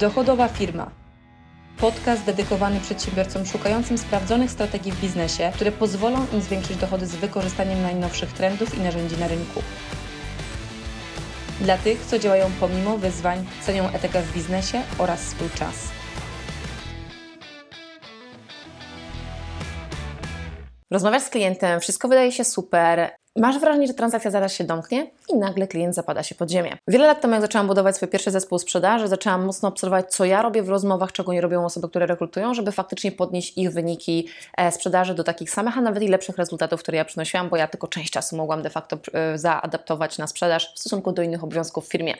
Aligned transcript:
Dochodowa 0.00 0.48
firma. 0.48 0.90
Podcast 1.78 2.24
dedykowany 2.24 2.80
przedsiębiorcom 2.80 3.46
szukającym 3.46 3.98
sprawdzonych 3.98 4.50
strategii 4.50 4.92
w 4.92 5.00
biznesie, 5.00 5.52
które 5.54 5.72
pozwolą 5.72 6.26
im 6.32 6.40
zwiększyć 6.40 6.76
dochody 6.76 7.06
z 7.06 7.16
wykorzystaniem 7.16 7.82
najnowszych 7.82 8.32
trendów 8.32 8.78
i 8.78 8.80
narzędzi 8.80 9.16
na 9.16 9.28
rynku. 9.28 9.62
Dla 11.60 11.78
tych, 11.78 12.06
co 12.06 12.18
działają 12.18 12.50
pomimo 12.60 12.98
wyzwań, 12.98 13.46
cenią 13.62 13.88
etykę 13.88 14.22
w 14.22 14.32
biznesie 14.32 14.82
oraz 14.98 15.20
swój 15.20 15.50
czas. 15.50 15.74
Rozmawiasz 20.90 21.22
z 21.22 21.30
klientem, 21.30 21.80
wszystko 21.80 22.08
wydaje 22.08 22.32
się 22.32 22.44
super, 22.44 23.10
masz 23.36 23.58
wrażenie, 23.58 23.86
że 23.86 23.94
transakcja 23.94 24.30
zaraz 24.30 24.52
się 24.52 24.64
domknie 24.64 25.10
i 25.28 25.36
nagle 25.36 25.66
klient 25.66 25.94
zapada 25.94 26.22
się 26.22 26.34
pod 26.34 26.50
ziemię. 26.50 26.76
Wiele 26.88 27.06
lat 27.06 27.20
temu, 27.20 27.34
jak 27.34 27.42
zaczęłam 27.42 27.66
budować 27.66 27.96
swój 27.96 28.08
pierwszy 28.08 28.30
zespół 28.30 28.58
sprzedaży, 28.58 29.08
zaczęłam 29.08 29.44
mocno 29.44 29.68
obserwować, 29.68 30.10
co 30.10 30.24
ja 30.24 30.42
robię 30.42 30.62
w 30.62 30.68
rozmowach, 30.68 31.12
czego 31.12 31.32
nie 31.32 31.40
robią 31.40 31.64
osoby, 31.64 31.88
które 31.88 32.06
rekrutują, 32.06 32.54
żeby 32.54 32.72
faktycznie 32.72 33.12
podnieść 33.12 33.58
ich 33.58 33.72
wyniki 33.72 34.28
e, 34.56 34.72
sprzedaży 34.72 35.14
do 35.14 35.24
takich 35.24 35.50
samych, 35.50 35.78
a 35.78 35.80
nawet 35.80 36.02
i 36.02 36.08
lepszych 36.08 36.36
rezultatów, 36.36 36.80
które 36.80 36.98
ja 36.98 37.04
przynosiłam, 37.04 37.48
bo 37.48 37.56
ja 37.56 37.68
tylko 37.68 37.88
część 37.88 38.10
czasu 38.10 38.36
mogłam 38.36 38.62
de 38.62 38.70
facto 38.70 38.98
e, 39.12 39.38
zaadaptować 39.38 40.18
na 40.18 40.26
sprzedaż 40.26 40.74
w 40.74 40.78
stosunku 40.78 41.12
do 41.12 41.22
innych 41.22 41.44
obowiązków 41.44 41.86
w 41.86 41.88
firmie. 41.88 42.14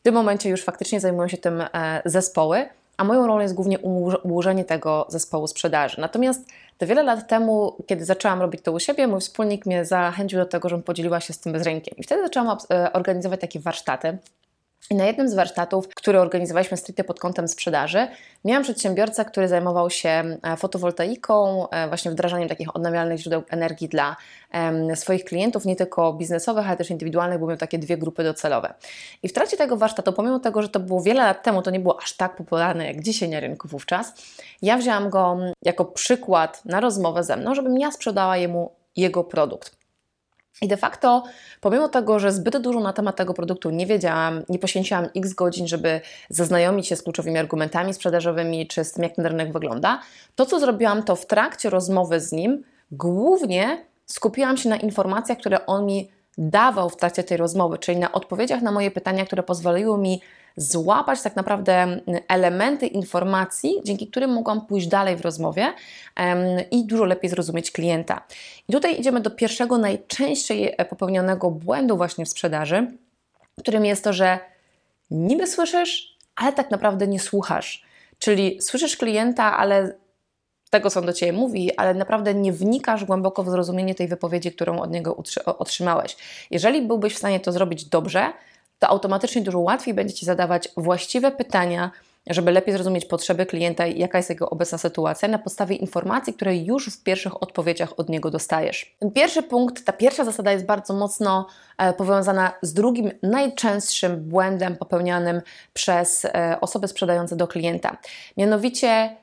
W 0.00 0.02
tym 0.02 0.14
momencie 0.14 0.50
już 0.50 0.64
faktycznie 0.64 1.00
zajmują 1.00 1.28
się 1.28 1.36
tym 1.36 1.60
e, 1.60 2.02
zespoły 2.04 2.68
a 2.96 3.04
moją 3.04 3.26
rolą 3.26 3.40
jest 3.40 3.54
głównie 3.54 3.78
ułożenie 4.22 4.64
tego 4.64 5.06
zespołu 5.08 5.46
sprzedaży. 5.46 6.00
Natomiast 6.00 6.48
wiele 6.86 7.02
lat 7.02 7.28
temu, 7.28 7.76
kiedy 7.86 8.04
zaczęłam 8.04 8.40
robić 8.40 8.62
to 8.62 8.72
u 8.72 8.80
siebie, 8.80 9.06
mój 9.06 9.20
wspólnik 9.20 9.66
mnie 9.66 9.84
zachęcił 9.84 10.38
do 10.38 10.46
tego, 10.46 10.68
żebym 10.68 10.82
podzieliła 10.82 11.20
się 11.20 11.32
z 11.32 11.40
tym 11.40 11.58
z 11.58 11.62
rękiem. 11.62 11.94
I 11.96 12.02
wtedy 12.02 12.22
zaczęłam 12.22 12.58
e, 12.70 12.92
organizować 12.92 13.40
takie 13.40 13.60
warsztaty 13.60 14.18
i 14.90 14.94
na 14.94 15.04
jednym 15.04 15.28
z 15.28 15.34
warsztatów, 15.34 15.88
który 15.88 16.20
organizowaliśmy 16.20 16.76
stricte 16.76 17.04
pod 17.04 17.20
kątem 17.20 17.48
sprzedaży, 17.48 18.08
miałam 18.44 18.62
przedsiębiorcę, 18.62 19.24
który 19.24 19.48
zajmował 19.48 19.90
się 19.90 20.08
e, 20.08 20.56
fotowoltaiką, 20.56 21.68
e, 21.70 21.88
właśnie 21.88 22.10
wdrażaniem 22.10 22.48
takich 22.48 22.76
odnawialnych 22.76 23.18
źródeł 23.18 23.42
energii 23.48 23.88
dla 23.88 24.16
swoich 24.94 25.24
klientów, 25.24 25.64
nie 25.64 25.76
tylko 25.76 26.12
biznesowych, 26.12 26.66
ale 26.66 26.76
też 26.76 26.90
indywidualnych, 26.90 27.38
bo 27.38 27.46
miał 27.46 27.56
takie 27.56 27.78
dwie 27.78 27.96
grupy 27.96 28.24
docelowe. 28.24 28.74
I 29.22 29.28
w 29.28 29.32
trakcie 29.32 29.56
tego 29.56 29.76
warsztatu, 29.76 30.12
pomimo 30.12 30.40
tego, 30.40 30.62
że 30.62 30.68
to 30.68 30.80
było 30.80 31.02
wiele 31.02 31.24
lat 31.24 31.42
temu, 31.42 31.62
to 31.62 31.70
nie 31.70 31.80
było 31.80 31.98
aż 32.02 32.12
tak 32.12 32.36
popularne 32.36 32.86
jak 32.86 33.00
dzisiaj 33.00 33.28
na 33.28 33.40
rynku 33.40 33.68
wówczas, 33.68 34.12
ja 34.62 34.76
wzięłam 34.76 35.10
go 35.10 35.38
jako 35.62 35.84
przykład 35.84 36.64
na 36.64 36.80
rozmowę 36.80 37.24
ze 37.24 37.36
mną, 37.36 37.54
żebym 37.54 37.78
ja 37.78 37.90
sprzedała 37.90 38.36
jemu 38.36 38.72
jego 38.96 39.24
produkt. 39.24 39.83
I 40.62 40.68
de 40.68 40.76
facto, 40.76 41.22
pomimo 41.60 41.88
tego, 41.88 42.18
że 42.18 42.32
zbyt 42.32 42.58
dużo 42.58 42.80
na 42.80 42.92
temat 42.92 43.16
tego 43.16 43.34
produktu 43.34 43.70
nie 43.70 43.86
wiedziałam, 43.86 44.42
nie 44.48 44.58
poświęciłam 44.58 45.08
x 45.16 45.32
godzin, 45.32 45.66
żeby 45.66 46.00
zaznajomić 46.28 46.86
się 46.86 46.96
z 46.96 47.02
kluczowymi 47.02 47.38
argumentami 47.38 47.94
sprzedażowymi 47.94 48.66
czy 48.66 48.84
z 48.84 48.92
tym, 48.92 49.04
jak 49.04 49.14
ten 49.14 49.26
rynek 49.26 49.52
wygląda, 49.52 50.00
to 50.34 50.46
co 50.46 50.60
zrobiłam, 50.60 51.02
to 51.02 51.16
w 51.16 51.26
trakcie 51.26 51.70
rozmowy 51.70 52.20
z 52.20 52.32
nim 52.32 52.62
głównie 52.90 53.84
skupiłam 54.06 54.56
się 54.56 54.68
na 54.68 54.76
informacjach, 54.76 55.38
które 55.38 55.66
on 55.66 55.86
mi 55.86 56.10
dawał 56.38 56.90
w 56.90 56.96
trakcie 56.96 57.24
tej 57.24 57.36
rozmowy, 57.36 57.78
czyli 57.78 57.98
na 57.98 58.12
odpowiedziach 58.12 58.62
na 58.62 58.72
moje 58.72 58.90
pytania, 58.90 59.26
które 59.26 59.42
pozwoliły 59.42 59.98
mi 59.98 60.20
złapać 60.56 61.22
tak 61.22 61.36
naprawdę 61.36 62.00
elementy 62.28 62.86
informacji, 62.86 63.80
dzięki 63.84 64.06
którym 64.06 64.32
mogłam 64.32 64.66
pójść 64.66 64.86
dalej 64.86 65.16
w 65.16 65.20
rozmowie 65.20 65.72
i 66.70 66.86
dużo 66.86 67.04
lepiej 67.04 67.30
zrozumieć 67.30 67.70
klienta. 67.70 68.22
I 68.68 68.72
tutaj 68.72 69.00
idziemy 69.00 69.20
do 69.20 69.30
pierwszego, 69.30 69.78
najczęściej 69.78 70.76
popełnionego 70.90 71.50
błędu 71.50 71.96
właśnie 71.96 72.24
w 72.24 72.28
sprzedaży, 72.28 72.86
którym 73.58 73.84
jest 73.84 74.04
to, 74.04 74.12
że 74.12 74.38
niby 75.10 75.46
słyszysz, 75.46 76.16
ale 76.36 76.52
tak 76.52 76.70
naprawdę 76.70 77.06
nie 77.06 77.20
słuchasz. 77.20 77.84
Czyli 78.18 78.62
słyszysz 78.62 78.96
klienta, 78.96 79.56
ale 79.56 79.94
tego, 80.70 80.90
co 80.90 81.00
on 81.00 81.06
do 81.06 81.12
Ciebie 81.12 81.32
mówi, 81.32 81.76
ale 81.76 81.94
naprawdę 81.94 82.34
nie 82.34 82.52
wnikasz 82.52 83.04
głęboko 83.04 83.42
w 83.42 83.50
zrozumienie 83.50 83.94
tej 83.94 84.08
wypowiedzi, 84.08 84.52
którą 84.52 84.80
od 84.80 84.90
niego 84.90 85.22
otrzymałeś. 85.58 86.16
Jeżeli 86.50 86.82
byłbyś 86.82 87.14
w 87.14 87.18
stanie 87.18 87.40
to 87.40 87.52
zrobić 87.52 87.84
dobrze, 87.84 88.32
to 88.84 88.88
automatycznie 88.88 89.42
dużo 89.42 89.58
łatwiej 89.58 89.94
będzie 89.94 90.14
Ci 90.14 90.26
zadawać 90.26 90.68
właściwe 90.76 91.30
pytania, 91.30 91.90
żeby 92.26 92.50
lepiej 92.50 92.74
zrozumieć 92.74 93.04
potrzeby 93.04 93.46
klienta 93.46 93.86
i 93.86 93.98
jaka 93.98 94.18
jest 94.18 94.30
jego 94.30 94.50
obecna 94.50 94.78
sytuacja 94.78 95.28
na 95.28 95.38
podstawie 95.38 95.76
informacji, 95.76 96.34
które 96.34 96.56
już 96.56 96.86
w 96.86 97.02
pierwszych 97.02 97.42
odpowiedziach 97.42 97.98
od 97.98 98.08
niego 98.08 98.30
dostajesz. 98.30 98.96
Ten 98.98 99.10
pierwszy 99.10 99.42
punkt, 99.42 99.84
ta 99.84 99.92
pierwsza 99.92 100.24
zasada 100.24 100.52
jest 100.52 100.66
bardzo 100.66 100.94
mocno 100.94 101.46
e, 101.78 101.92
powiązana 101.92 102.52
z 102.62 102.72
drugim 102.72 103.10
najczęstszym 103.22 104.16
błędem 104.16 104.76
popełnianym 104.76 105.42
przez 105.74 106.24
e, 106.24 106.56
osoby 106.60 106.88
sprzedające 106.88 107.36
do 107.36 107.48
klienta. 107.48 107.96
Mianowicie, 108.36 109.16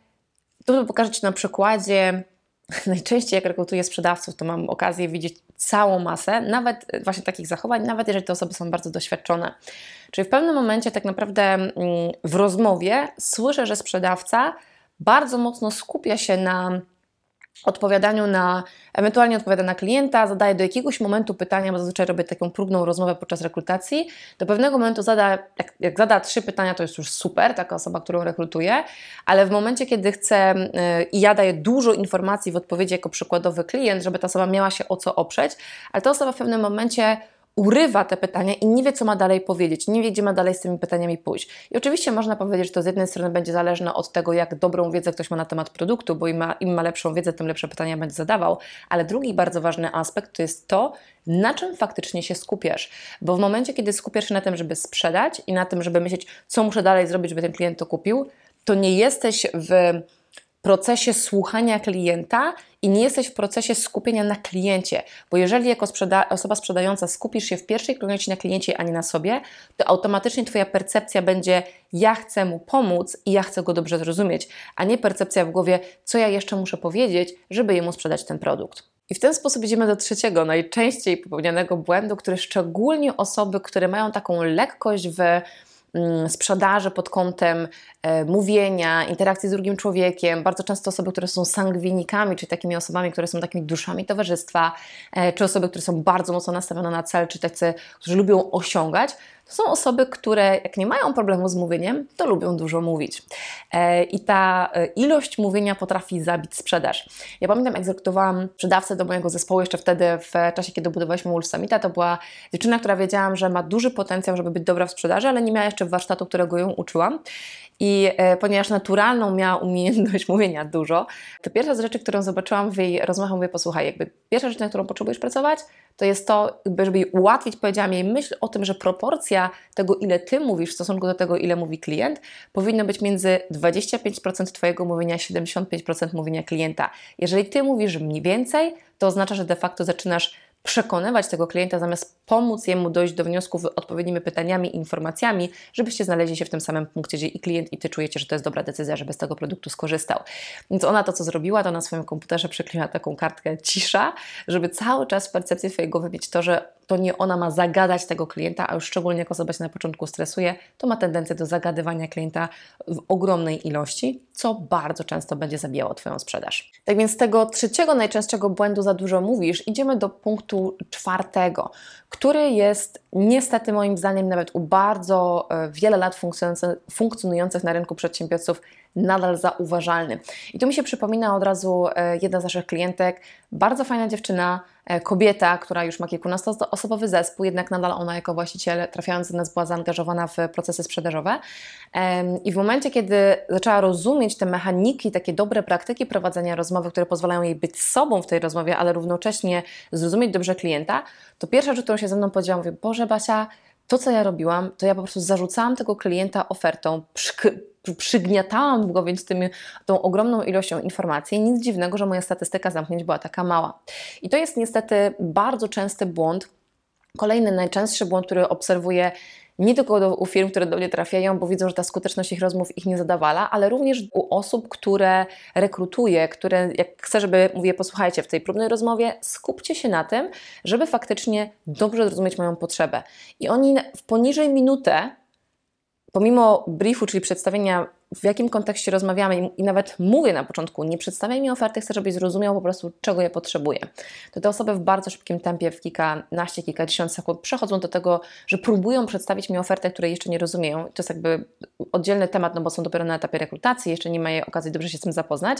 tu 0.66 0.86
pokażę 0.86 1.12
Ci 1.12 1.24
na 1.24 1.32
przykładzie 1.32 2.24
najczęściej 2.88 3.38
jak 3.38 3.46
rekrutuję 3.46 3.84
sprzedawców, 3.84 4.36
to 4.36 4.46
mam 4.46 4.70
okazję 4.70 5.08
widzieć 5.10 5.40
całą 5.56 6.00
masę, 6.00 6.42
nawet 6.42 6.86
właśnie 7.04 7.24
takich 7.24 7.48
zachowań, 7.48 7.86
nawet 7.86 8.08
jeżeli 8.08 8.26
te 8.26 8.34
osoby 8.34 8.54
są 8.54 8.72
bardzo 8.72 8.92
doświadczone. 8.92 9.54
Czyli 10.12 10.26
w 10.28 10.30
pewnym 10.30 10.56
momencie 10.56 10.92
tak 10.92 11.06
naprawdę 11.06 11.44
mm, 11.44 11.72
w 12.24 12.36
rozmowie 12.36 13.08
słyszę, 13.20 13.66
że 13.66 13.76
sprzedawca 13.76 14.54
bardzo 15.00 15.38
mocno 15.38 15.72
skupia 15.72 16.18
się 16.18 16.38
na 16.38 16.82
odpowiadaniu 17.64 18.28
na, 18.28 18.64
ewentualnie 18.94 19.38
odpowiada 19.38 19.64
na 19.64 19.76
klienta, 19.76 20.28
zadaje 20.28 20.56
do 20.56 20.64
jakiegoś 20.64 21.00
momentu 21.00 21.34
pytania, 21.34 21.72
bo 21.72 21.80
zazwyczaj 21.80 22.06
robię 22.06 22.24
taką 22.24 22.52
próbną 22.52 22.86
rozmowę 22.86 23.16
podczas 23.16 23.42
rekrutacji, 23.42 24.08
do 24.40 24.46
pewnego 24.46 24.78
momentu 24.78 25.02
zada, 25.02 25.30
jak, 25.30 25.74
jak 25.80 25.98
zada 25.98 26.20
trzy 26.20 26.42
pytania, 26.42 26.74
to 26.74 26.84
jest 26.84 26.98
już 26.98 27.10
super, 27.10 27.54
taka 27.54 27.76
osoba, 27.76 28.02
którą 28.02 28.24
rekrutuję, 28.24 28.84
ale 29.26 29.46
w 29.46 29.52
momencie, 29.52 29.86
kiedy 29.86 30.12
chcę 30.12 30.54
yy, 30.58 31.04
i 31.04 31.22
ja 31.22 31.36
daję 31.36 31.54
dużo 31.54 31.94
informacji 31.94 32.52
w 32.52 32.56
odpowiedzi 32.56 32.94
jako 32.94 33.10
przykładowy 33.10 33.64
klient, 33.64 34.04
żeby 34.04 34.20
ta 34.20 34.26
osoba 34.26 34.46
miała 34.46 34.72
się 34.72 34.88
o 34.88 34.98
co 34.98 35.16
oprzeć, 35.16 35.52
ale 35.92 36.02
ta 36.02 36.10
osoba 36.10 36.32
w 36.32 36.38
pewnym 36.38 36.62
momencie 36.62 37.18
urywa 37.56 38.06
te 38.06 38.18
pytania 38.18 38.54
i 38.54 38.66
nie 38.66 38.84
wie, 38.84 38.94
co 38.94 39.06
ma 39.06 39.16
dalej 39.16 39.42
powiedzieć, 39.42 39.88
nie 39.88 40.02
wie, 40.02 40.12
gdzie 40.12 40.24
ma 40.24 40.34
dalej 40.34 40.54
z 40.56 40.60
tymi 40.60 40.80
pytaniami 40.80 41.18
pójść. 41.18 41.50
I 41.72 41.78
oczywiście 41.78 42.12
można 42.12 42.36
powiedzieć, 42.36 42.68
że 42.68 42.74
to 42.74 42.82
z 42.82 42.86
jednej 42.86 43.08
strony 43.08 43.30
będzie 43.30 43.54
zależne 43.54 43.94
od 43.94 44.12
tego, 44.12 44.34
jak 44.34 44.56
dobrą 44.56 44.92
wiedzę 44.92 45.12
ktoś 45.12 45.32
ma 45.32 45.38
na 45.38 45.46
temat 45.46 45.70
produktu, 45.70 46.16
bo 46.16 46.28
im 46.28 46.38
ma, 46.38 46.52
im 46.54 46.74
ma 46.74 46.82
lepszą 46.82 47.14
wiedzę, 47.14 47.34
tym 47.34 47.48
lepsze 47.48 47.68
pytania 47.68 47.98
będzie 47.98 48.16
zadawał, 48.16 48.58
ale 48.90 49.06
drugi 49.06 49.34
bardzo 49.34 49.62
ważny 49.62 49.94
aspekt 49.94 50.36
to 50.36 50.42
jest 50.42 50.68
to, 50.68 50.94
na 51.28 51.54
czym 51.54 51.78
faktycznie 51.78 52.24
się 52.24 52.36
skupiasz. 52.36 52.90
Bo 53.22 53.36
w 53.36 53.40
momencie, 53.40 53.74
kiedy 53.74 53.94
skupiasz 53.94 54.28
się 54.28 54.34
na 54.34 54.42
tym, 54.42 54.58
żeby 54.58 54.76
sprzedać 54.76 55.42
i 55.48 55.54
na 55.54 55.66
tym, 55.66 55.84
żeby 55.84 56.00
myśleć, 56.00 56.28
co 56.48 56.64
muszę 56.64 56.84
dalej 56.84 57.08
zrobić, 57.08 57.30
żeby 57.30 57.42
ten 57.42 57.52
klient 57.52 57.80
to 57.80 57.86
kupił, 57.86 58.26
to 58.66 58.74
nie 58.74 58.98
jesteś 58.98 59.48
w 59.54 60.02
procesie 60.62 61.14
słuchania 61.14 61.80
klienta 61.80 62.54
i 62.82 62.90
nie 62.90 63.04
jesteś 63.04 63.28
w 63.28 63.34
procesie 63.34 63.76
skupienia 63.76 64.24
na 64.24 64.36
kliencie, 64.36 65.04
bo 65.32 65.38
jeżeli 65.38 65.70
jako 65.70 65.88
sprzeda 65.88 66.30
osoba 66.30 66.56
sprzedająca 66.56 67.08
skupisz 67.08 67.44
się 67.44 67.58
w 67.58 67.66
pierwszej 67.66 67.98
kolejności 67.98 68.30
na 68.30 68.38
kliencie, 68.38 68.78
a 68.78 68.84
nie 68.84 68.92
na 68.92 69.04
sobie, 69.04 69.42
to 69.78 69.88
automatycznie 69.88 70.46
Twoja 70.46 70.66
percepcja 70.66 71.22
będzie 71.22 71.64
ja 71.94 72.16
chcę 72.16 72.46
mu 72.46 72.60
pomóc 72.60 73.18
i 73.26 73.32
ja 73.32 73.44
chcę 73.44 73.64
go 73.64 73.74
dobrze 73.74 73.98
zrozumieć, 73.98 74.48
a 74.76 74.84
nie 74.84 74.98
percepcja 74.98 75.46
w 75.46 75.52
głowie, 75.52 75.80
co 76.04 76.18
ja 76.18 76.28
jeszcze 76.28 76.56
muszę 76.56 76.78
powiedzieć, 76.78 77.34
żeby 77.50 77.76
jemu 77.76 77.92
sprzedać 77.92 78.26
ten 78.26 78.40
produkt. 78.40 78.84
I 79.10 79.16
w 79.16 79.20
ten 79.20 79.34
sposób 79.34 79.64
idziemy 79.64 79.88
do 79.88 79.96
trzeciego, 79.96 80.46
najczęściej 80.46 81.18
popełnianego 81.18 81.78
błędu, 81.78 82.16
który 82.16 82.38
szczególnie 82.38 83.18
osoby, 83.18 83.60
które 83.60 83.88
mają 83.88 84.12
taką 84.12 84.44
lekkość 84.44 85.08
w 85.08 85.42
sprzedaży 86.28 86.92
pod 86.92 87.10
kątem 87.10 87.68
e, 88.02 88.26
mówienia, 88.26 89.04
interakcji 89.04 89.50
z 89.50 89.52
drugim 89.52 89.78
człowiekiem. 89.78 90.44
Bardzo 90.44 90.64
często 90.64 90.90
osoby, 90.90 91.12
które 91.12 91.28
są 91.28 91.46
sangwinikami, 91.46 92.36
czyli 92.36 92.48
takimi 92.50 92.76
osobami, 92.76 93.12
które 93.12 93.28
są 93.28 93.40
takimi 93.40 93.64
duszami 93.64 94.06
towarzystwa, 94.06 94.76
e, 95.14 95.34
czy 95.34 95.44
osoby, 95.44 95.70
które 95.70 95.82
są 95.82 96.04
bardzo 96.04 96.34
mocno 96.34 96.54
nastawione 96.54 96.92
na 96.92 97.04
cel, 97.04 97.28
czy 97.28 97.40
tacy, 97.40 97.74
którzy 98.00 98.18
lubią 98.18 98.52
osiągać, 98.52 99.12
są 99.54 99.66
osoby, 99.66 100.06
które 100.06 100.60
jak 100.64 100.78
nie 100.78 100.86
mają 100.86 101.14
problemu 101.14 101.48
z 101.48 101.56
mówieniem, 101.56 102.08
to 102.18 102.28
lubią 102.28 102.58
dużo 102.58 102.82
mówić. 102.82 103.24
E, 103.72 104.04
I 104.04 104.20
ta 104.20 104.70
e, 104.74 104.86
ilość 104.86 105.38
mówienia 105.38 105.76
potrafi 105.76 106.22
zabić 106.22 106.56
sprzedaż. 106.56 107.10
Ja 107.42 107.48
pamiętam, 107.48 107.74
jak 107.74 107.86
zrekrutowałam 107.86 108.48
sprzedawcę 108.54 108.96
do 108.96 109.06
mojego 109.06 109.30
zespołu 109.30 109.60
jeszcze 109.60 109.78
wtedy, 109.78 110.06
w 110.20 110.56
czasie, 110.56 110.72
kiedy 110.72 110.90
budowaliśmy 110.90 111.32
Wolf 111.32 111.48
Summita, 111.48 111.80
to 111.80 111.90
była 111.90 112.18
dziewczyna, 112.54 112.80
która 112.80 112.96
wiedziałam, 112.96 113.36
że 113.36 113.50
ma 113.50 113.64
duży 113.64 113.92
potencjał, 113.92 114.38
żeby 114.38 114.52
być 114.52 114.64
dobra 114.64 114.86
w 114.86 114.92
sprzedaży, 114.92 115.28
ale 115.28 115.42
nie 115.42 115.52
miała 115.52 115.66
jeszcze 115.66 115.86
warsztatu, 115.86 116.26
którego 116.26 116.58
ją 116.58 116.70
uczyłam. 116.70 117.20
I 117.84 118.10
e, 118.18 118.38
ponieważ 118.38 118.70
naturalną 118.70 119.36
miała 119.36 119.62
umiejętność 119.62 120.28
mówienia 120.30 120.66
dużo, 120.66 121.08
to 121.42 121.50
pierwsza 121.50 121.76
z 121.76 121.80
rzeczy, 121.80 122.00
którą 122.00 122.22
zobaczyłam 122.22 122.72
w 122.72 122.78
jej 122.78 123.00
rozmowach, 123.00 123.32
mówię, 123.32 123.50
posłuchaj, 123.50 123.86
jakby 123.86 124.12
pierwsza 124.30 124.50
rzecz, 124.50 124.60
na 124.60 124.70
którą 124.70 124.86
potrzebujesz 124.86 125.20
pracować, 125.20 125.60
to 125.98 126.06
jest 126.06 126.28
to, 126.28 126.62
żeby 126.80 126.98
jej 126.98 127.10
ułatwić, 127.10 127.56
powiedziałam 127.56 127.94
jej, 127.94 128.04
myśl 128.04 128.36
o 128.42 128.48
tym, 128.48 128.66
że 128.66 128.76
proporcja 128.76 129.50
tego, 129.76 129.96
ile 129.96 130.20
Ty 130.20 130.40
mówisz 130.40 130.72
w 130.72 130.74
stosunku 130.74 131.08
do 131.08 131.14
tego, 131.14 131.38
ile 131.38 131.56
mówi 131.56 131.80
klient, 131.80 132.22
powinno 132.54 132.86
być 132.86 133.02
między 133.02 133.40
25% 133.52 134.52
Twojego 134.52 134.86
mówienia 134.86 135.16
a 135.16 135.18
75% 135.18 136.14
mówienia 136.14 136.44
klienta. 136.44 136.90
Jeżeli 137.18 137.46
Ty 137.46 137.64
mówisz 137.64 137.98
mniej 137.98 138.22
więcej, 138.22 138.76
to 138.98 139.08
oznacza, 139.08 139.36
że 139.36 139.46
de 139.46 139.56
facto 139.56 139.84
zaczynasz 139.84 140.36
przekonywać 140.64 141.28
tego 141.28 141.48
klienta, 141.48 141.80
zamiast 141.80 142.20
pomóc 142.26 142.68
jemu 142.68 142.90
dojść 142.90 143.14
do 143.14 143.24
wniosków 143.24 143.66
odpowiednimi 143.66 144.22
pytaniami 144.22 144.76
informacjami, 144.76 145.50
żebyście 145.74 146.06
znaleźli 146.06 146.38
się 146.38 146.46
w 146.46 146.50
tym 146.50 146.62
samym 146.62 146.86
punkcie, 146.86 147.18
gdzie 147.18 147.28
i 147.28 147.40
klient, 147.40 147.74
i 147.74 147.78
ty 147.78 147.90
czujecie, 147.90 148.20
że 148.20 148.26
to 148.26 148.36
jest 148.36 148.46
dobra 148.46 148.64
decyzja, 148.64 148.96
żeby 148.96 149.14
z 149.14 149.18
tego 149.18 149.36
produktu 149.36 149.70
skorzystał. 149.70 150.20
Więc 150.72 150.84
ona 150.84 151.04
to, 151.04 151.14
co 151.14 151.24
zrobiła, 151.24 151.64
to 151.64 151.72
na 151.72 151.82
swoim 151.82 152.04
komputerze 152.04 152.50
przykleiła 152.50 152.88
taką 152.88 153.16
kartkę 153.16 153.58
cisza, 153.58 154.14
żeby 154.48 154.70
cały 154.70 155.08
czas 155.08 155.28
w 155.28 155.32
percepcji 155.32 155.70
swojej 155.70 155.90
głowy 155.90 156.10
mieć 156.10 156.30
to, 156.30 156.42
że 156.42 156.66
to 156.88 156.98
nie 156.98 157.18
ona 157.18 157.38
ma 157.38 157.52
zagadać 157.52 158.06
tego 158.06 158.28
klienta, 158.28 158.70
a 158.70 158.76
już 158.76 158.86
szczególnie 158.86 159.20
jak 159.20 159.32
osoba 159.32 159.54
się 159.54 159.64
na 159.64 159.70
początku 159.70 160.08
stresuje, 160.08 160.56
to 160.78 160.88
ma 160.88 160.98
tendencję 160.98 161.36
do 161.36 161.46
zagadywania 161.46 162.08
klienta 162.08 162.50
w 162.88 162.98
ogromnej 163.08 163.68
ilości, 163.68 164.24
co 164.34 164.54
bardzo 164.54 165.04
często 165.04 165.36
będzie 165.36 165.58
zabijało 165.58 165.94
Twoją 165.94 166.20
sprzedaż. 166.20 166.72
Tak 166.86 166.98
więc 166.98 167.12
z 167.12 167.18
tego 167.18 167.46
trzeciego 167.46 167.96
najczęstszego 167.96 168.50
błędu 168.50 168.82
za 168.82 168.94
dużo 168.94 169.22
mówisz, 169.22 169.68
idziemy 169.68 169.96
do 169.96 170.10
punktu 170.10 170.51
czwartego, 170.90 171.72
który 172.10 172.50
jest 172.50 173.04
niestety 173.14 173.74
moim 173.74 173.98
zdaniem 173.98 174.30
nawet 174.30 174.52
u 174.54 174.60
bardzo 174.60 175.48
e, 175.50 175.70
wiele 175.72 175.98
lat 175.98 176.20
funkcjonujących 176.92 177.64
na 177.64 177.74
rynku 177.74 177.96
przedsiębiorców 177.96 178.62
nadal 178.96 179.38
zauważalny. 179.38 180.20
I 180.54 180.60
tu 180.60 180.68
mi 180.68 180.74
się 180.74 180.84
przypomina 180.84 181.36
od 181.36 181.44
razu 181.44 181.88
e, 181.96 182.18
jedna 182.18 182.40
z 182.40 182.44
naszych 182.44 182.66
klientek, 182.66 183.22
bardzo 183.52 183.84
fajna 183.84 184.08
dziewczyna, 184.08 184.60
e, 184.86 185.02
kobieta, 185.02 185.58
która 185.58 185.84
już 185.84 186.00
ma 186.00 186.08
kilkunastoosobowy 186.08 187.08
zespół, 187.08 187.46
jednak 187.46 187.72
nadal 187.72 187.92
ona 187.92 188.16
jako 188.16 188.34
właściciel 188.34 188.88
trafiając 188.92 189.32
do 189.32 189.38
nas 189.38 189.54
była 189.54 189.66
zaangażowana 189.66 190.28
w 190.28 190.38
procesy 190.54 190.84
sprzedażowe. 190.84 191.40
I 192.44 192.52
w 192.52 192.56
momencie, 192.56 192.92
kiedy 192.92 193.16
zaczęła 193.50 193.82
rozumieć 193.82 194.38
te 194.38 194.46
mechaniki, 194.46 195.12
takie 195.12 195.34
dobre 195.34 195.64
praktyki 195.64 196.06
prowadzenia 196.06 196.56
rozmowy, 196.56 196.92
które 196.92 197.06
pozwalają 197.06 197.42
jej 197.42 197.56
być 197.56 197.82
sobą 197.82 198.22
w 198.22 198.28
tej 198.28 198.40
rozmowie, 198.40 198.78
ale 198.78 198.94
równocześnie 198.94 199.64
zrozumieć 199.92 200.32
dobrze 200.32 200.56
klienta, 200.56 201.04
to 201.38 201.48
pierwsza 201.48 201.74
rzecz, 201.74 201.84
którą 201.84 201.98
się 201.98 202.08
ze 202.08 202.16
mną 202.16 202.30
powiedziała, 202.30 202.58
mówię, 202.58 202.72
Boże 202.72 203.08
Basia, 203.08 203.48
to, 203.88 203.98
co 203.98 204.12
ja 204.12 204.24
robiłam, 204.24 204.72
to 204.78 204.86
ja 204.86 204.96
po 204.96 205.02
prostu 205.02 205.20
zarzucałam 205.20 205.76
tego 205.76 205.96
klienta 205.96 206.50
ofertą, 206.50 207.02
przygniatałam 207.98 208.92
go 208.92 209.04
więc 209.04 209.26
tą 209.86 210.02
ogromną 210.02 210.44
ilością 210.44 210.80
informacji. 210.80 211.40
Nic 211.40 211.64
dziwnego, 211.64 211.98
że 211.98 212.06
moja 212.06 212.22
statystyka 212.22 212.72
zamknięć 212.72 213.04
była 213.04 213.20
taka 213.20 213.44
mała. 213.44 213.80
I 214.22 214.30
to 214.30 214.38
jest 214.38 214.58
niestety 214.58 215.14
bardzo 215.20 215.68
częsty 215.68 216.06
błąd. 216.06 216.50
Kolejny 217.18 217.52
najczęstszy 217.52 218.06
błąd, 218.06 218.26
który 218.26 218.50
obserwuję 218.50 219.12
nie 219.60 219.76
tylko 219.76 220.16
u 220.16 220.26
firm, 220.26 220.50
które 220.50 220.66
do 220.66 220.78
mnie 220.78 220.90
trafiają, 220.90 221.40
bo 221.40 221.48
widzą, 221.48 221.68
że 221.68 221.74
ta 221.74 221.84
skuteczność 221.84 222.32
ich 222.32 222.42
rozmów 222.42 222.78
ich 222.78 222.86
nie 222.86 222.98
zadawala, 222.98 223.50
ale 223.50 223.70
również 223.70 224.04
u 224.14 224.36
osób, 224.36 224.70
które 224.70 225.26
rekrutuję, 225.56 226.28
które 226.28 226.70
jak 226.78 226.88
chcę, 227.02 227.22
żeby 227.22 227.50
mówię, 227.54 227.74
posłuchajcie, 227.74 228.24
w 228.24 228.28
tej 228.28 228.42
próbnej 228.42 228.68
rozmowie 228.68 229.14
skupcie 229.22 229.76
się 229.76 229.90
na 229.90 230.04
tym, 230.04 230.30
żeby 230.64 230.88
faktycznie 230.88 231.52
dobrze 231.68 232.06
zrozumieć 232.06 232.38
moją 232.38 232.56
potrzebę. 232.56 233.04
I 233.40 233.50
oni 233.50 233.76
w 233.98 234.04
poniżej 234.04 234.50
minutę 234.50 235.10
pomimo 236.12 236.66
briefu, 236.68 237.06
czyli 237.06 237.22
przedstawienia 237.22 237.88
w 238.16 238.24
jakim 238.24 238.50
kontekście 238.50 238.92
rozmawiamy 238.92 239.50
i 239.58 239.64
nawet 239.64 239.96
mówię 240.00 240.34
na 240.34 240.44
początku, 240.44 240.84
nie 240.84 240.98
przedstawiaj 240.98 241.42
mi 241.42 241.50
oferty, 241.50 241.82
chcę, 241.82 241.94
żebyś 241.94 242.14
zrozumiał 242.14 242.56
po 242.56 242.62
prostu, 242.62 242.92
czego 243.02 243.22
ja 243.22 243.30
potrzebuję. 243.30 243.80
To 244.32 244.42
te 244.42 244.50
osoby 244.50 244.74
w 244.74 244.80
bardzo 244.80 245.10
szybkim 245.10 245.40
tempie, 245.40 245.72
w 245.72 245.82
kilkanaście, 245.82 246.64
kilkadziesiąt 246.64 247.12
sekund 247.12 247.40
przechodzą 247.40 247.80
do 247.80 247.88
tego, 247.88 248.22
że 248.48 248.58
próbują 248.58 249.06
przedstawić 249.06 249.50
mi 249.50 249.58
ofertę, 249.58 249.92
której 249.92 250.12
jeszcze 250.12 250.30
nie 250.30 250.38
rozumieją. 250.38 250.84
To 250.84 250.94
jest 250.98 251.10
jakby 251.10 251.46
oddzielny 251.92 252.28
temat, 252.28 252.56
no 252.56 252.62
bo 252.62 252.70
są 252.70 252.84
dopiero 252.84 253.06
na 253.06 253.16
etapie 253.16 253.38
rekrutacji, 253.38 253.92
jeszcze 253.92 254.10
nie 254.10 254.20
mają 254.20 254.46
okazji 254.46 254.72
dobrze 254.72 254.90
się 254.90 254.98
z 254.98 255.02
tym 255.02 255.14
zapoznać, 255.14 255.58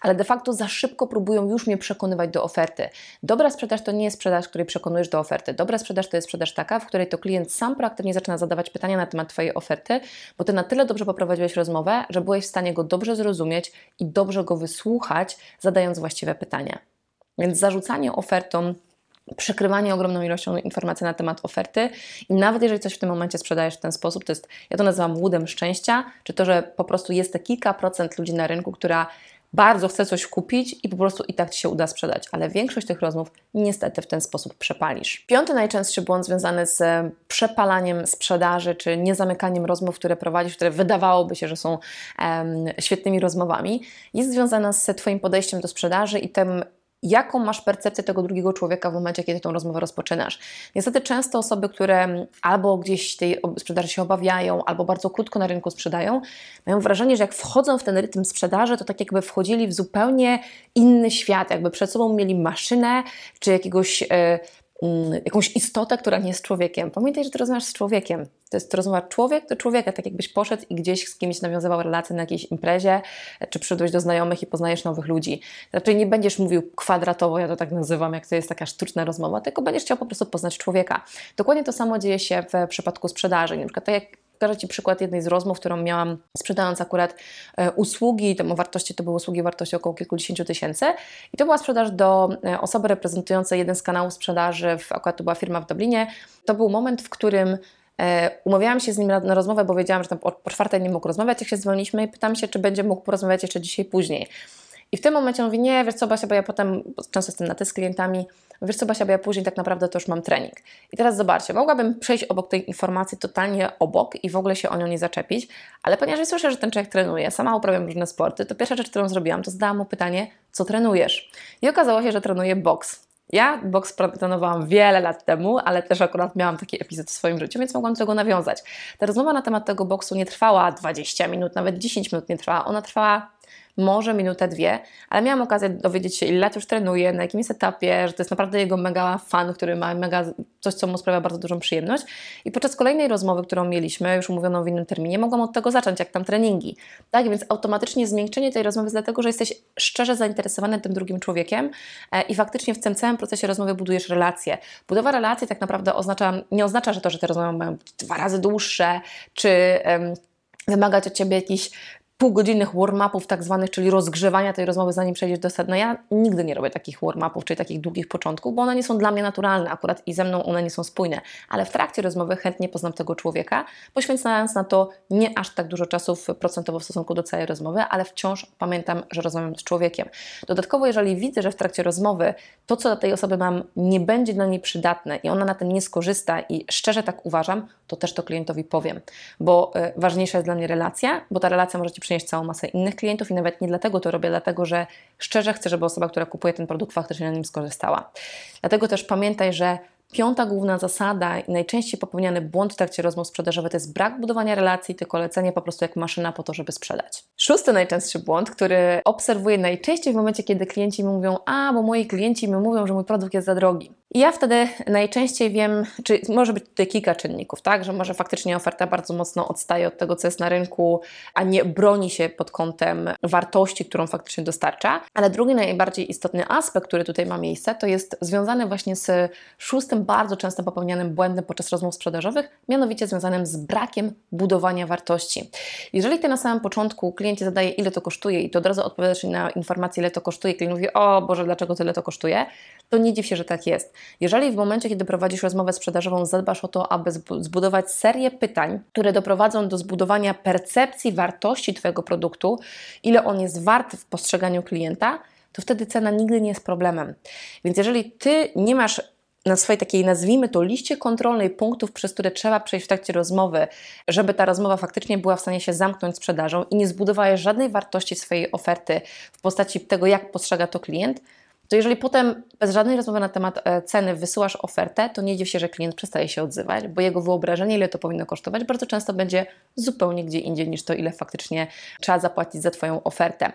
ale 0.00 0.14
de 0.14 0.24
facto 0.24 0.52
za 0.52 0.68
szybko 0.68 1.06
próbują 1.06 1.48
już 1.48 1.66
mnie 1.66 1.78
przekonywać 1.78 2.30
do 2.30 2.44
oferty. 2.44 2.88
Dobra 3.22 3.50
sprzedaż 3.50 3.82
to 3.82 3.92
nie 3.92 4.04
jest 4.04 4.16
sprzedaż, 4.16 4.48
której 4.48 4.66
przekonujesz 4.66 5.08
do 5.08 5.18
oferty. 5.18 5.54
Dobra 5.54 5.78
sprzedaż 5.78 6.08
to 6.08 6.16
jest 6.16 6.28
sprzedaż 6.28 6.54
taka, 6.54 6.80
w 6.80 6.86
której 6.86 7.08
to 7.08 7.18
klient 7.18 7.52
sam 7.52 7.76
proaktywnie 7.76 8.14
zaczyna 8.14 8.38
zadawać 8.38 8.70
pytania 8.70 8.96
na 8.96 9.06
temat 9.06 9.28
Twojej 9.28 9.54
oferty, 9.54 10.00
bo 10.38 10.44
Ty 10.44 10.52
na 10.52 10.64
tyle 10.64 10.86
dobrze 10.86 11.04
poprowadziłeś 11.04 11.56
rozmowę, 11.56 11.89
że 12.10 12.20
byłeś 12.20 12.44
w 12.44 12.48
stanie 12.48 12.74
go 12.74 12.84
dobrze 12.84 13.16
zrozumieć 13.16 13.72
i 13.98 14.06
dobrze 14.06 14.44
go 14.44 14.56
wysłuchać, 14.56 15.36
zadając 15.60 15.98
właściwe 15.98 16.34
pytania. 16.34 16.78
Więc 17.38 17.58
zarzucanie 17.58 18.12
ofertą 18.12 18.74
przykrywanie 19.36 19.94
ogromną 19.94 20.22
ilością 20.22 20.56
informacji 20.56 21.04
na 21.04 21.14
temat 21.14 21.40
oferty 21.42 21.90
i 22.28 22.34
nawet 22.34 22.62
jeżeli 22.62 22.80
coś 22.80 22.94
w 22.94 22.98
tym 22.98 23.08
momencie 23.08 23.38
sprzedajesz 23.38 23.74
w 23.74 23.80
ten 23.80 23.92
sposób, 23.92 24.24
to 24.24 24.32
jest, 24.32 24.48
ja 24.70 24.76
to 24.76 24.84
nazywam 24.84 25.18
łudem 25.18 25.46
szczęścia, 25.46 26.04
czy 26.24 26.32
to, 26.32 26.44
że 26.44 26.62
po 26.76 26.84
prostu 26.84 27.12
jest 27.12 27.32
te 27.32 27.38
kilka 27.38 27.74
procent 27.74 28.18
ludzi 28.18 28.34
na 28.34 28.46
rynku, 28.46 28.72
która 28.72 29.06
bardzo 29.52 29.88
chce 29.88 30.06
coś 30.06 30.26
kupić 30.26 30.76
i 30.82 30.88
po 30.88 30.96
prostu 30.96 31.24
i 31.28 31.34
tak 31.34 31.50
Ci 31.50 31.60
się 31.60 31.68
uda 31.68 31.86
sprzedać, 31.86 32.28
ale 32.32 32.48
większość 32.48 32.86
tych 32.86 33.00
rozmów 33.00 33.30
niestety 33.54 34.02
w 34.02 34.06
ten 34.06 34.20
sposób 34.20 34.54
przepalisz. 34.54 35.24
Piąty 35.26 35.54
najczęstszy 35.54 36.02
błąd 36.02 36.26
związany 36.26 36.66
z 36.66 36.82
przepalaniem 37.28 38.06
sprzedaży, 38.06 38.74
czy 38.74 38.96
niezamykaniem 38.96 39.64
rozmów, 39.64 39.96
które 39.96 40.16
prowadzisz, 40.16 40.56
które 40.56 40.70
wydawałoby 40.70 41.36
się, 41.36 41.48
że 41.48 41.56
są 41.56 41.78
um, 42.18 42.64
świetnymi 42.78 43.20
rozmowami, 43.20 43.82
jest 44.14 44.32
związana 44.32 44.72
z 44.72 44.96
Twoim 44.96 45.20
podejściem 45.20 45.60
do 45.60 45.68
sprzedaży 45.68 46.18
i 46.18 46.28
tym, 46.28 46.64
jaką 47.02 47.38
masz 47.38 47.60
percepcję 47.60 48.04
tego 48.04 48.22
drugiego 48.22 48.52
człowieka 48.52 48.90
w 48.90 48.94
momencie, 48.94 49.24
kiedy 49.24 49.40
tą 49.40 49.52
rozmowę 49.52 49.80
rozpoczynasz. 49.80 50.38
Niestety 50.74 51.00
często 51.00 51.38
osoby, 51.38 51.68
które 51.68 52.26
albo 52.42 52.76
gdzieś 52.76 53.16
tej 53.16 53.40
sprzedaży 53.58 53.88
się 53.88 54.02
obawiają, 54.02 54.64
albo 54.64 54.84
bardzo 54.84 55.10
krótko 55.10 55.38
na 55.38 55.46
rynku 55.46 55.70
sprzedają, 55.70 56.20
mają 56.66 56.80
wrażenie, 56.80 57.16
że 57.16 57.24
jak 57.24 57.34
wchodzą 57.34 57.78
w 57.78 57.82
ten 57.82 57.98
rytm 57.98 58.24
sprzedaży, 58.24 58.76
to 58.76 58.84
tak 58.84 59.00
jakby 59.00 59.22
wchodzili 59.22 59.68
w 59.68 59.72
zupełnie 59.72 60.42
inny 60.74 61.10
świat, 61.10 61.50
jakby 61.50 61.70
przed 61.70 61.90
sobą 61.90 62.14
mieli 62.14 62.34
maszynę, 62.34 63.02
czy 63.38 63.52
jakiegoś... 63.52 64.00
Yy, 64.00 64.08
jakąś 65.24 65.56
istotę, 65.56 65.98
która 65.98 66.18
nie 66.18 66.28
jest 66.28 66.42
człowiekiem. 66.42 66.90
Pamiętaj, 66.90 67.24
że 67.24 67.30
ty 67.30 67.38
rozmawiasz 67.38 67.64
z 67.64 67.72
człowiekiem. 67.72 68.26
To 68.50 68.56
jest 68.56 68.74
rozmowa 68.74 69.02
człowiek 69.02 69.48
do 69.48 69.56
człowieka, 69.56 69.92
tak 69.92 70.04
jakbyś 70.04 70.28
poszedł 70.28 70.64
i 70.70 70.74
gdzieś 70.74 71.08
z 71.08 71.18
kimś 71.18 71.40
nawiązywał 71.42 71.82
relacje 71.82 72.16
na 72.16 72.22
jakiejś 72.22 72.44
imprezie, 72.44 73.00
czy 73.50 73.58
przyszedłeś 73.58 73.90
do 73.90 74.00
znajomych 74.00 74.42
i 74.42 74.46
poznajesz 74.46 74.84
nowych 74.84 75.06
ludzi. 75.06 75.40
Znaczy 75.70 75.94
nie 75.94 76.06
będziesz 76.06 76.38
mówił 76.38 76.70
kwadratowo, 76.76 77.38
ja 77.38 77.48
to 77.48 77.56
tak 77.56 77.72
nazywam, 77.72 78.12
jak 78.12 78.26
to 78.26 78.34
jest 78.34 78.48
taka 78.48 78.66
sztuczna 78.66 79.04
rozmowa, 79.04 79.40
tylko 79.40 79.62
będziesz 79.62 79.82
chciał 79.82 79.96
po 79.96 80.06
prostu 80.06 80.26
poznać 80.26 80.58
człowieka. 80.58 81.04
Dokładnie 81.36 81.64
to 81.64 81.72
samo 81.72 81.98
dzieje 81.98 82.18
się 82.18 82.44
w 82.52 82.68
przypadku 82.68 83.08
sprzedaży. 83.08 83.56
Na 83.56 83.64
przykład 83.64 83.84
tak 83.84 83.94
jak 83.94 84.19
Pokażę 84.40 84.56
Ci 84.56 84.68
przykład 84.68 85.00
jednej 85.00 85.22
z 85.22 85.26
rozmów, 85.26 85.60
którą 85.60 85.76
miałam 85.76 86.18
sprzedając 86.38 86.80
akurat 86.80 87.14
e, 87.56 87.72
usługi, 87.72 88.36
tam 88.36 88.52
o 88.52 88.54
wartości, 88.54 88.94
to 88.94 89.04
były 89.04 89.16
usługi 89.16 89.42
wartości 89.42 89.76
około 89.76 89.94
kilkudziesięciu 89.94 90.44
tysięcy 90.44 90.86
i 91.32 91.36
to 91.36 91.44
była 91.44 91.58
sprzedaż 91.58 91.90
do 91.90 92.28
e, 92.44 92.60
osoby 92.60 92.88
reprezentującej 92.88 93.58
jeden 93.58 93.74
z 93.74 93.82
kanałów 93.82 94.12
sprzedaży, 94.12 94.78
w, 94.78 94.92
akurat 94.92 95.16
to 95.16 95.24
była 95.24 95.34
firma 95.34 95.60
w 95.60 95.66
Dublinie. 95.66 96.06
To 96.44 96.54
był 96.54 96.68
moment, 96.68 97.02
w 97.02 97.08
którym 97.08 97.58
e, 98.00 98.30
Umawiałam 98.44 98.80
się 98.80 98.92
z 98.92 98.98
nim 98.98 99.08
na, 99.08 99.34
rozmowę, 99.34 99.64
bo 99.64 99.74
wiedziałam, 99.74 100.02
że 100.02 100.08
tam 100.08 100.18
po, 100.18 100.32
czwartej 100.50 100.80
nie 100.80 100.90
mógł 100.90 101.08
rozmawiać, 101.08 101.40
jak 101.40 101.50
się 101.50 101.56
dzwoniliśmy 101.56 102.04
i 102.04 102.08
pytam 102.08 102.36
się, 102.36 102.48
czy 102.48 102.58
będzie 102.58 102.84
mógł 102.84 103.02
porozmawiać 103.02 103.42
jeszcze 103.42 103.60
dzisiaj 103.60 103.84
później. 103.84 104.28
I 104.92 104.96
w 104.96 105.00
tym 105.00 105.14
momencie 105.14 105.42
on 105.42 105.48
mówi, 105.48 105.58
nie, 105.58 105.84
wiesz 105.84 105.94
co 105.94 106.06
Basia, 106.06 106.26
bo 106.26 106.34
ja 106.34 106.42
potem, 106.42 106.82
często 107.10 107.32
jestem 107.32 107.48
na 107.48 107.54
ty 107.54 107.64
z 107.64 107.72
klientami, 107.72 108.26
wiesz 108.62 108.76
co 108.76 108.86
Basia, 108.86 109.04
bo 109.04 109.12
ja 109.12 109.18
później 109.18 109.44
tak 109.44 109.56
naprawdę 109.56 109.88
to 109.88 109.98
już 109.98 110.08
mam 110.08 110.22
trening. 110.22 110.52
I 110.92 110.96
teraz 110.96 111.16
zobaczcie, 111.16 111.54
mogłabym 111.54 111.98
przejść 111.98 112.24
obok 112.24 112.48
tej 112.48 112.68
informacji 112.68 113.18
totalnie 113.18 113.78
obok 113.78 114.24
i 114.24 114.30
w 114.30 114.36
ogóle 114.36 114.56
się 114.56 114.68
o 114.68 114.76
nią 114.76 114.86
nie 114.86 114.98
zaczepić, 114.98 115.48
ale 115.82 115.96
ponieważ 115.96 116.28
słyszę, 116.28 116.50
że 116.50 116.56
ten 116.56 116.70
człowiek 116.70 116.90
trenuje, 116.90 117.30
sama 117.30 117.56
uprawiam 117.56 117.86
różne 117.86 118.06
sporty, 118.06 118.46
to 118.46 118.54
pierwsza 118.54 118.76
rzecz, 118.76 118.90
którą 118.90 119.08
zrobiłam, 119.08 119.42
to 119.42 119.50
zadałam 119.50 119.76
mu 119.76 119.84
pytanie, 119.84 120.30
co 120.52 120.64
trenujesz? 120.64 121.30
I 121.62 121.68
okazało 121.68 122.02
się, 122.02 122.12
że 122.12 122.20
trenuje 122.20 122.56
boks. 122.56 123.10
Ja 123.32 123.58
boks 123.64 123.94
trenowałam 124.18 124.66
wiele 124.66 125.00
lat 125.00 125.24
temu, 125.24 125.58
ale 125.58 125.82
też 125.82 126.00
akurat 126.00 126.36
miałam 126.36 126.56
taki 126.56 126.82
epizod 126.82 127.06
w 127.06 127.10
swoim 127.10 127.38
życiu, 127.38 127.58
więc 127.58 127.74
mogłam 127.74 127.92
do 127.92 127.98
tego 127.98 128.14
nawiązać. 128.14 128.62
Ta 128.98 129.06
rozmowa 129.06 129.32
na 129.32 129.42
temat 129.42 129.66
tego 129.66 129.84
boksu 129.84 130.14
nie 130.14 130.26
trwała 130.26 130.72
20 130.72 131.28
minut, 131.28 131.54
nawet 131.54 131.78
10 131.78 132.12
minut 132.12 132.28
nie 132.28 132.38
trwała. 132.38 132.64
Ona 132.64 132.82
trwała 132.82 133.30
może 133.76 134.14
minutę, 134.14 134.48
dwie, 134.48 134.78
ale 135.08 135.22
miałam 135.22 135.42
okazję 135.42 135.68
dowiedzieć 135.68 136.16
się, 136.16 136.26
ile 136.26 136.38
lat 136.38 136.56
już 136.56 136.66
trenuje, 136.66 137.12
na 137.12 137.22
jakim 137.22 137.40
jest 137.40 137.50
etapie, 137.50 138.08
że 138.08 138.14
to 138.14 138.22
jest 138.22 138.30
naprawdę 138.30 138.58
jego 138.58 138.76
mega 138.76 139.18
fan, 139.18 139.54
który 139.54 139.76
ma 139.76 139.94
mega 139.94 140.24
coś, 140.60 140.74
co 140.74 140.86
mu 140.86 140.98
sprawia 140.98 141.20
bardzo 141.20 141.38
dużą 141.38 141.58
przyjemność. 141.58 142.04
I 142.44 142.50
podczas 142.50 142.76
kolejnej 142.76 143.08
rozmowy, 143.08 143.42
którą 143.42 143.64
mieliśmy, 143.64 144.16
już 144.16 144.30
umówioną 144.30 144.64
w 144.64 144.68
innym 144.68 144.86
terminie, 144.86 145.18
mogłam 145.18 145.40
od 145.40 145.52
tego 145.52 145.70
zacząć, 145.70 145.98
jak 145.98 146.10
tam 146.10 146.24
treningi. 146.24 146.76
Tak, 147.10 147.30
więc 147.30 147.44
automatycznie 147.48 148.06
zmiękczenie 148.06 148.52
tej 148.52 148.62
rozmowy 148.62 148.90
dlatego, 148.90 149.22
że 149.22 149.28
jesteś 149.28 149.54
szczerze 149.78 150.16
zainteresowany 150.16 150.80
tym 150.80 150.92
drugim 150.92 151.20
człowiekiem 151.20 151.70
e, 152.12 152.22
i 152.22 152.34
faktycznie 152.34 152.74
w 152.74 152.80
tym 152.80 152.94
całym 152.94 153.16
procesie 153.16 153.46
rozmowy 153.46 153.74
budujesz 153.74 154.08
relacje. 154.08 154.58
Budowa 154.88 155.12
relacji 155.12 155.46
tak 155.46 155.60
naprawdę 155.60 155.94
oznacza, 155.94 156.32
nie 156.50 156.64
oznacza, 156.64 156.92
że 156.92 157.00
to, 157.00 157.10
że 157.10 157.18
te 157.18 157.26
rozmowy 157.26 157.52
mają 157.52 157.76
być 157.76 157.92
dwa 157.92 158.16
razy 158.16 158.38
dłuższe, 158.38 159.00
czy 159.34 159.80
um, 159.84 160.14
wymagać 160.68 161.06
od 161.06 161.12
Ciebie 161.12 161.36
jakichś 161.36 161.70
półgodzinnych 162.20 162.74
warm-upów 162.74 163.26
tak 163.26 163.42
zwanych, 163.42 163.70
czyli 163.70 163.90
rozgrzewania 163.90 164.52
tej 164.52 164.64
rozmowy, 164.64 164.92
zanim 164.92 165.14
przejdziesz 165.14 165.38
do 165.38 165.50
sedna. 165.50 165.76
Ja 165.76 165.96
nigdy 166.10 166.44
nie 166.44 166.54
robię 166.54 166.70
takich 166.70 166.98
warm-upów, 167.02 167.44
czyli 167.44 167.58
takich 167.58 167.80
długich 167.80 168.08
początków, 168.08 168.54
bo 168.54 168.62
one 168.62 168.74
nie 168.74 168.82
są 168.82 168.98
dla 168.98 169.10
mnie 169.10 169.22
naturalne 169.22 169.70
akurat 169.70 170.02
i 170.06 170.14
ze 170.14 170.24
mną 170.24 170.42
one 170.42 170.62
nie 170.62 170.70
są 170.70 170.84
spójne. 170.84 171.20
Ale 171.48 171.64
w 171.64 171.70
trakcie 171.70 172.02
rozmowy 172.02 172.36
chętnie 172.36 172.68
poznam 172.68 172.92
tego 172.92 173.14
człowieka, 173.14 173.64
poświęcając 173.94 174.54
na 174.54 174.64
to 174.64 174.88
nie 175.10 175.38
aż 175.38 175.54
tak 175.54 175.68
dużo 175.68 175.86
czasu 175.86 176.16
procentowo 176.40 176.78
w 176.78 176.84
stosunku 176.84 177.14
do 177.14 177.22
całej 177.22 177.46
rozmowy, 177.46 177.80
ale 177.80 178.04
wciąż 178.04 178.46
pamiętam, 178.58 179.02
że 179.10 179.22
rozmawiam 179.22 179.56
z 179.56 179.64
człowiekiem. 179.64 180.08
Dodatkowo, 180.46 180.86
jeżeli 180.86 181.16
widzę, 181.16 181.42
że 181.42 181.50
w 181.50 181.56
trakcie 181.56 181.82
rozmowy 181.82 182.34
to, 182.66 182.76
co 182.76 182.88
dla 182.88 182.96
tej 182.96 183.12
osoby 183.12 183.36
mam, 183.36 183.62
nie 183.76 184.00
będzie 184.00 184.34
dla 184.34 184.46
niej 184.46 184.60
przydatne 184.60 185.16
i 185.16 185.28
ona 185.28 185.44
na 185.44 185.54
tym 185.54 185.72
nie 185.72 185.80
skorzysta 185.80 186.40
i 186.40 186.64
szczerze 186.70 187.02
tak 187.02 187.26
uważam, 187.26 187.66
to 187.86 187.96
też 187.96 188.14
to 188.14 188.22
klientowi 188.22 188.64
powiem, 188.64 189.00
bo 189.40 189.72
y, 189.76 189.92
ważniejsza 189.96 190.38
jest 190.38 190.46
dla 190.46 190.54
mnie 190.54 190.66
relacja, 190.66 191.20
bo 191.30 191.40
ta 191.40 191.48
relacja 191.48 191.78
może 191.78 191.90
Ci 191.90 192.00
przynieść 192.10 192.26
całą 192.26 192.44
masę 192.44 192.66
innych 192.66 192.96
klientów 192.96 193.30
i 193.30 193.34
nawet 193.34 193.60
nie 193.60 193.68
dlatego 193.68 194.00
to 194.00 194.10
robię, 194.10 194.28
dlatego 194.28 194.64
że 194.64 194.86
szczerze 195.18 195.52
chcę, 195.52 195.70
żeby 195.70 195.84
osoba, 195.84 196.08
która 196.08 196.26
kupuje 196.26 196.54
ten 196.54 196.66
produkt 196.66 196.92
faktycznie 196.92 197.26
na 197.26 197.32
nim 197.32 197.44
skorzystała. 197.44 198.10
Dlatego 198.60 198.88
też 198.88 199.04
pamiętaj, 199.04 199.52
że 199.52 199.78
Piąta 200.12 200.46
główna 200.46 200.78
zasada 200.78 201.38
i 201.38 201.52
najczęściej 201.52 202.00
popełniany 202.00 202.40
błąd 202.40 202.72
w 202.72 202.76
trakcie 202.76 203.02
rozmów 203.02 203.26
sprzedażowych 203.26 203.70
to 203.70 203.76
jest 203.76 203.92
brak 203.92 204.20
budowania 204.20 204.54
relacji, 204.54 204.94
tylko 204.94 205.18
lecenie 205.18 205.52
po 205.52 205.62
prostu 205.62 205.84
jak 205.84 205.96
maszyna 205.96 206.32
po 206.32 206.42
to, 206.42 206.54
żeby 206.54 206.72
sprzedać. 206.72 207.24
Szósty 207.36 207.72
najczęstszy 207.72 208.18
błąd, 208.18 208.50
który 208.50 209.00
obserwuję 209.04 209.58
najczęściej 209.58 210.12
w 210.12 210.16
momencie, 210.16 210.42
kiedy 210.42 210.66
klienci 210.66 211.04
mi 211.04 211.10
mówią, 211.12 211.38
a 211.46 211.72
bo 211.72 211.82
moi 211.82 212.06
klienci 212.06 212.48
mi 212.48 212.56
mówią, 212.56 212.86
że 212.86 212.94
mój 212.94 213.04
produkt 213.04 213.34
jest 213.34 213.46
za 213.46 213.54
drogi. 213.54 213.99
I 214.14 214.18
ja 214.18 214.32
wtedy 214.32 214.68
najczęściej 214.86 215.50
wiem, 215.50 215.84
czy 216.04 216.20
może 216.28 216.52
być 216.52 216.64
tutaj 216.64 216.86
kilka 216.86 217.14
czynników, 217.14 217.62
tak, 217.62 217.84
że 217.84 217.92
może 217.92 218.14
faktycznie 218.14 218.56
oferta 218.56 218.86
bardzo 218.86 219.14
mocno 219.14 219.48
odstaje 219.48 219.86
od 219.88 219.98
tego, 219.98 220.16
co 220.16 220.26
jest 220.26 220.40
na 220.40 220.48
rynku, 220.48 221.00
a 221.34 221.42
nie 221.42 221.64
broni 221.64 222.10
się 222.10 222.28
pod 222.28 222.50
kątem 222.50 223.10
wartości, 223.22 223.84
którą 223.84 224.06
faktycznie 224.06 224.44
dostarcza. 224.44 225.00
Ale 225.14 225.30
drugi 225.30 225.54
najbardziej 225.54 226.10
istotny 226.10 226.48
aspekt, 226.48 226.86
który 226.86 227.04
tutaj 227.04 227.26
ma 227.26 227.38
miejsce, 227.38 227.74
to 227.74 227.86
jest 227.86 228.16
związany 228.20 228.66
właśnie 228.66 228.96
z 228.96 229.32
szóstym 229.58 230.04
bardzo 230.04 230.36
często 230.36 230.62
popełnianym 230.62 231.14
błędem 231.14 231.44
podczas 231.44 231.70
rozmów 231.70 231.94
sprzedażowych, 231.94 232.60
mianowicie 232.68 233.06
związanym 233.06 233.46
z 233.46 233.56
brakiem 233.56 234.12
budowania 234.32 234.86
wartości. 234.86 235.50
Jeżeli 235.92 236.18
Ty 236.18 236.28
na 236.28 236.36
samym 236.36 236.60
początku 236.60 237.12
kliencie 237.12 237.44
zadaje, 237.44 237.70
ile 237.70 237.90
to 237.90 238.00
kosztuje 238.00 238.40
i 238.40 238.50
to 238.50 238.58
od 238.58 238.66
razu 238.66 238.82
odpowiadasz 238.82 239.24
na 239.24 239.50
informację, 239.50 240.00
ile 240.00 240.10
to 240.10 240.20
kosztuje, 240.20 240.54
klient 240.54 240.74
mówi, 240.74 240.92
o 240.92 241.22
Boże, 241.22 241.44
dlaczego 241.44 241.74
tyle 241.74 241.92
to 241.92 242.02
kosztuje, 242.02 242.46
to 242.88 242.98
nie 242.98 243.12
dziw 243.12 243.26
się, 243.26 243.36
że 243.36 243.44
tak 243.44 243.66
jest. 243.66 243.99
Jeżeli 244.20 244.52
w 244.52 244.56
momencie, 244.56 244.88
kiedy 244.88 245.04
prowadzisz 245.04 245.42
rozmowę 245.42 245.72
sprzedażową, 245.72 246.26
zadbasz 246.26 246.64
o 246.64 246.68
to, 246.68 246.92
aby 246.92 247.10
zbu- 247.10 247.42
zbudować 247.42 247.90
serię 247.90 248.30
pytań, 248.30 248.80
które 248.92 249.12
doprowadzą 249.12 249.68
do 249.68 249.78
zbudowania 249.78 250.34
percepcji 250.34 251.12
wartości 251.12 251.74
Twojego 251.74 252.02
produktu, 252.02 252.58
ile 253.02 253.24
on 253.24 253.40
jest 253.40 253.64
wart 253.64 253.96
w 253.96 254.04
postrzeganiu 254.04 254.62
klienta, 254.62 255.18
to 255.52 255.62
wtedy 255.62 255.86
cena 255.86 256.10
nigdy 256.10 256.40
nie 256.40 256.48
jest 256.48 256.64
problemem. 256.64 257.14
Więc 257.64 257.78
jeżeli 257.78 258.04
Ty 258.10 258.50
nie 258.56 258.74
masz 258.74 259.02
na 259.46 259.56
swojej 259.56 259.78
takiej, 259.78 260.04
nazwijmy 260.04 260.48
to, 260.48 260.62
liście 260.62 260.96
kontrolnej 260.96 261.50
punktów, 261.50 261.92
przez 261.92 262.12
które 262.12 262.30
trzeba 262.30 262.60
przejść 262.60 262.86
w 262.86 262.88
trakcie 262.88 263.12
rozmowy, 263.12 263.66
żeby 264.08 264.34
ta 264.34 264.44
rozmowa 264.44 264.76
faktycznie 264.76 265.18
była 265.18 265.36
w 265.36 265.40
stanie 265.40 265.60
się 265.60 265.72
zamknąć 265.72 266.16
sprzedażą 266.16 266.64
i 266.70 266.76
nie 266.76 266.88
zbudowałeś 266.88 267.40
żadnej 267.40 267.68
wartości 267.68 268.16
swojej 268.16 268.52
oferty 268.52 269.00
w 269.32 269.40
postaci 269.40 269.80
tego, 269.80 270.06
jak 270.06 270.30
postrzega 270.30 270.66
to 270.66 270.80
klient, 270.80 271.20
to 271.70 271.76
jeżeli 271.76 271.96
potem 271.96 272.42
bez 272.58 272.70
żadnej 272.70 272.96
rozmowy 272.96 273.20
na 273.20 273.28
temat 273.28 273.60
e, 273.64 273.82
ceny 273.82 274.16
wysyłasz 274.16 274.56
ofertę, 274.56 275.10
to 275.10 275.22
nie 275.22 275.36
dziw 275.36 275.48
się, 275.48 275.58
że 275.58 275.68
klient 275.68 275.94
przestaje 275.94 276.28
się 276.28 276.42
odzywać, 276.42 276.88
bo 276.88 277.00
jego 277.00 277.22
wyobrażenie, 277.22 277.76
ile 277.76 277.88
to 277.88 277.98
powinno 277.98 278.26
kosztować, 278.26 278.64
bardzo 278.64 278.86
często 278.86 279.12
będzie 279.12 279.46
zupełnie 279.76 280.24
gdzie 280.24 280.38
indziej 280.38 280.68
niż 280.68 280.84
to, 280.84 280.94
ile 280.94 281.12
faktycznie 281.12 281.66
trzeba 282.00 282.18
zapłacić 282.18 282.62
za 282.62 282.70
Twoją 282.70 283.02
ofertę. 283.02 283.52